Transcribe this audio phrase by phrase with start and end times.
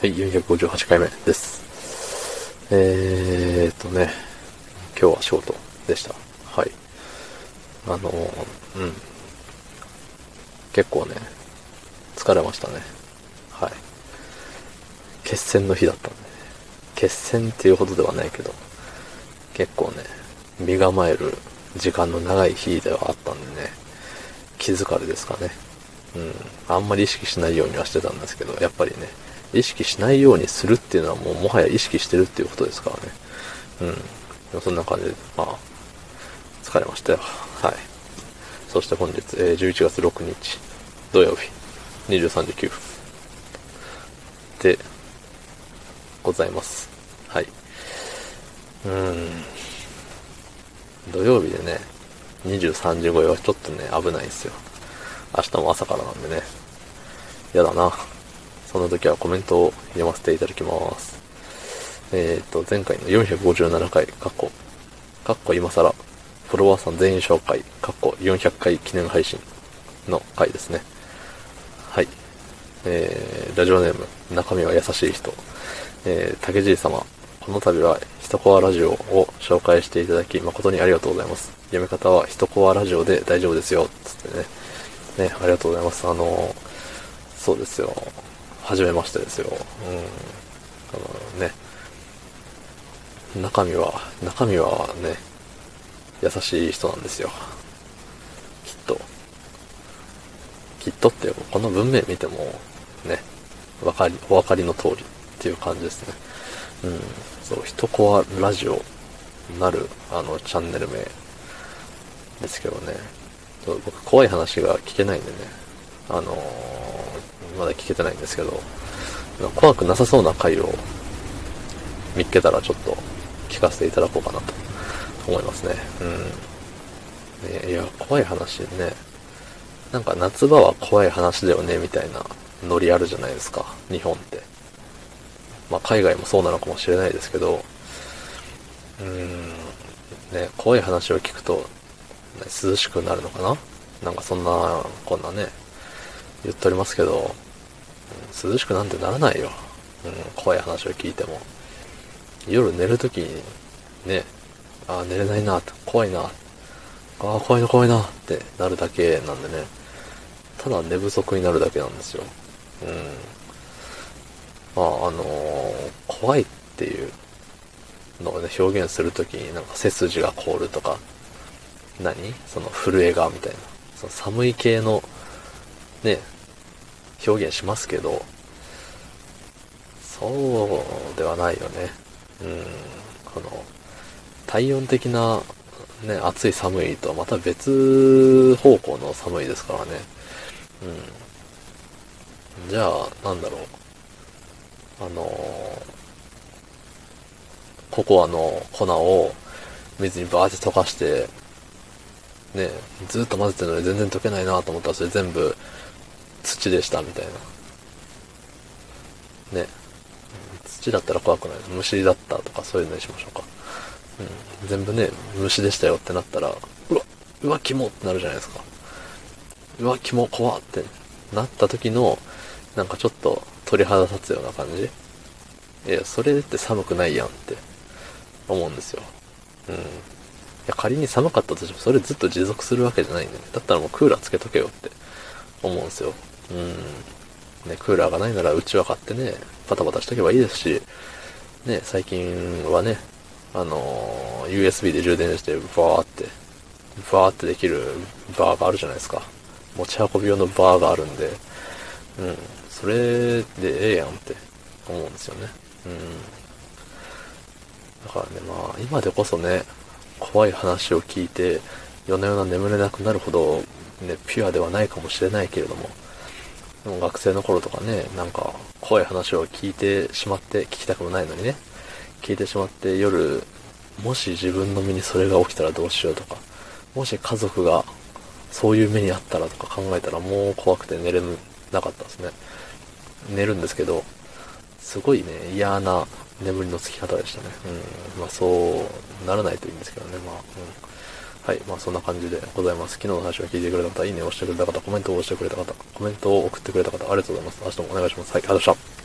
[0.00, 1.60] はい、458回目です。
[2.70, 4.08] えーっとね、
[4.98, 5.54] 今日は仕事
[5.86, 6.14] でした。
[6.58, 6.70] はい。
[7.86, 8.92] あの、うん。
[10.72, 11.16] 結構ね、
[12.16, 12.80] 疲れましたね。
[13.50, 13.72] はい。
[15.22, 16.26] 決戦の日だったんで、ね、
[16.94, 18.54] 決戦っていうほどではないけど、
[19.52, 20.02] 結構ね、
[20.58, 21.34] 身構える
[21.76, 23.70] 時間の長い日ではあったんでね、
[24.58, 25.50] 気疲れですかね。
[26.16, 26.32] うん。
[26.74, 28.96] あんまり意識しないようにはしてたんですけど、やっぱりね、
[29.52, 32.96] 意識しないようにするっていうのはもうもはや意識してるっていうことですから
[33.86, 33.94] ね。
[34.54, 34.60] うん。
[34.60, 35.58] そんな感じで、まあ、
[36.62, 37.18] 疲れましたよ。
[37.62, 37.74] はい。
[38.68, 40.58] そして本日、えー、11月6日、
[41.12, 41.50] 土曜日、
[42.08, 42.78] 23時9分。
[44.60, 44.78] で、
[46.22, 46.88] ございます。
[47.28, 47.46] はい。
[48.84, 49.44] うーん。
[51.12, 51.80] 土曜日でね、
[52.46, 54.52] 23時超えはちょっとね、危ないんですよ。
[55.36, 56.42] 明日も朝からなんでね。
[57.52, 57.92] やだな。
[58.70, 61.18] その時はコメントを読ませていただきます。
[62.12, 64.50] えっ、ー、と、前回の457回、過去、
[65.24, 65.90] 過去今更、
[66.48, 69.38] フォロワーさん全員紹介、過去400回記念配信
[70.08, 70.82] の回ですね。
[71.90, 72.08] はい。
[72.84, 75.32] えー、ラジオネーム、中身は優しい人。
[76.04, 77.04] えー、竹爺様、
[77.40, 81.50] この度は、ひとこわラジオを紹介していただき、誠にありがとうございます。
[81.66, 84.44] 読み方は、ひとこわラジオで大丈夫ですよ、つってね。
[85.28, 86.06] ね、ありがとうございます。
[86.06, 86.54] あのー、
[87.36, 87.92] そうですよ。
[88.70, 89.48] はじめましてですよ。
[89.50, 89.96] うん。
[89.96, 91.52] あのね。
[93.34, 95.16] 中身は、中身はね、
[96.22, 97.30] 優しい人なんですよ。
[98.64, 99.00] きっと。
[100.78, 102.36] きっとって、この文面見ても、
[103.04, 103.20] ね、
[103.82, 104.96] わかり、お分かりの通りっ
[105.40, 106.14] ていう感じですね。
[106.84, 107.00] うん。
[107.42, 108.80] そう、ひとこわラジオ
[109.58, 110.98] なる、あの、チャンネル名
[112.40, 112.94] ですけどね。
[113.64, 115.38] そう僕、怖い話が聞けないんでね。
[116.08, 116.79] あのー、
[117.58, 118.60] まだ聞けてないんですけど、
[119.54, 120.72] 怖くなさそうな回を
[122.16, 122.96] 見っけたらちょっと
[123.48, 124.52] 聞かせていただこうかなと
[125.28, 125.74] 思いますね。
[126.00, 127.62] うん。
[127.64, 128.92] ねいや、怖い話ね。
[129.92, 132.24] なんか夏場は怖い話だよね、みたいな
[132.64, 134.40] ノリあるじゃないですか、日本って。
[135.70, 137.64] まあ海外もそうなのかもしれないですけど、
[139.00, 139.48] うーん、
[140.32, 141.64] ね、怖い話を聞くと、
[142.62, 143.56] 涼しくなるのかな？
[144.04, 145.48] なんかそんな、こんなね、
[146.44, 147.34] 言っておりますけど、
[148.42, 149.50] 涼しくなんてならないよ。
[150.04, 151.40] うん、怖い話を聞いても。
[152.48, 153.42] 夜寝るときに、
[154.06, 154.24] ね、
[154.88, 156.28] ああ、寝れないな、怖いな、あ
[157.18, 159.66] あ、怖いな、怖いな、ってなるだけなんでね。
[160.58, 162.24] ただ寝不足になるだけなんですよ。
[162.82, 162.88] うん。
[164.74, 166.46] まあ、あのー、怖いっ
[166.76, 167.10] ていう
[168.22, 170.98] のをね、表現するときになんか背筋が凍るとか、
[172.00, 172.34] 何？
[172.46, 173.58] その震えがみたいな。
[173.96, 175.02] その寒い系の、
[176.04, 176.18] ね、
[177.26, 178.22] 表現しますけど、
[180.02, 180.82] そ
[181.14, 181.90] うではないよね。
[182.42, 182.66] うん。
[183.32, 183.64] この、
[184.46, 185.40] 体温的な、
[186.04, 189.90] ね、暑い寒いとまた別方向の寒いですからね。
[192.64, 192.70] うん。
[192.70, 193.60] じゃあ、なんだろう。
[195.00, 195.22] あの
[197.90, 199.32] ココアの粉を
[199.98, 201.26] 水にバーって溶かして、
[202.54, 202.68] ね、
[203.08, 205.56] ずっと混ぜてるのに全然溶けないなと思ったらそれ全部
[206.60, 207.24] 土でしたみたい
[209.52, 209.60] な。
[209.60, 209.66] ね。
[210.66, 211.58] 土だったら怖くない。
[211.74, 213.42] 虫だったとかそういうのにしましょうか。
[214.62, 214.68] うん。
[214.68, 217.02] 全部ね、虫でしたよってなったら、うわ、
[217.42, 218.60] うわ、キモってなるじゃないですか。
[219.80, 220.84] うわ、キモ、怖って
[221.32, 222.18] なった時の、
[222.76, 224.90] なんかちょっと鳥肌立つような感じ
[225.86, 227.56] いや、それって寒くないやんって
[228.48, 229.02] 思うんですよ。
[229.70, 229.74] うん。
[229.76, 229.78] い
[230.66, 233.44] や、仮に寒かったとしても、それずっと持続するわけじゃないんでね。
[233.52, 234.90] だったらもうクーラーつけとけよって
[235.62, 236.12] 思うんですよ。
[236.52, 237.70] うん。
[237.70, 239.34] ね、クーラーがないならうちは買ってね、
[239.68, 240.82] パタパタしとけばいいですし、
[241.66, 242.98] ね、最近はね、
[243.52, 246.24] あの、USB で充電して、バーって、
[247.12, 247.82] バーってできる
[248.38, 249.22] バーがあるじゃないですか。
[249.76, 251.30] 持ち運び用のバーがあるんで、
[252.18, 252.36] うん。
[252.68, 254.34] それでええやんって
[254.88, 255.48] 思うんですよね。
[255.86, 255.96] うん。
[258.06, 259.62] だからね、まあ、今でこそね、
[260.18, 261.60] 怖い話を聞いて、
[262.06, 263.58] 夜な夜な眠れなくなるほど、
[264.00, 265.90] ね、ピュアではないかもしれないけれども、
[266.84, 271.56] でも学生の頃とかね、なんか、怖い話を聞いてしまって、聞きたくもないのにね、
[272.22, 273.42] 聞いてしまって夜、
[274.02, 276.36] もし自分の身にそれが起きたらどうしようとか、
[276.94, 277.84] もし家族が
[278.50, 281.20] そういう目にあったらとか考えたらもう怖くて寝れ
[281.70, 282.30] なかったですね。
[283.28, 284.02] 寝るんですけど、
[284.78, 286.06] すごいね、嫌な
[286.40, 287.48] 眠りのつき方でしたね。
[288.16, 288.20] うん。
[288.20, 288.46] まあそ
[289.24, 290.34] うならないといいんですけどね、まあ。
[290.34, 290.89] うん
[291.46, 291.60] はい。
[291.66, 292.94] まあそんな感じでございます。
[292.94, 297.62] 昨日の話を聞いてくれた方、いいねを押してくれた方、コメントを押してくれた方、コメントを送ってくれた方、ありがとうございます。
[297.64, 298.32] 明日もお願いします。
[298.32, 298.99] はい、ありがとうございました。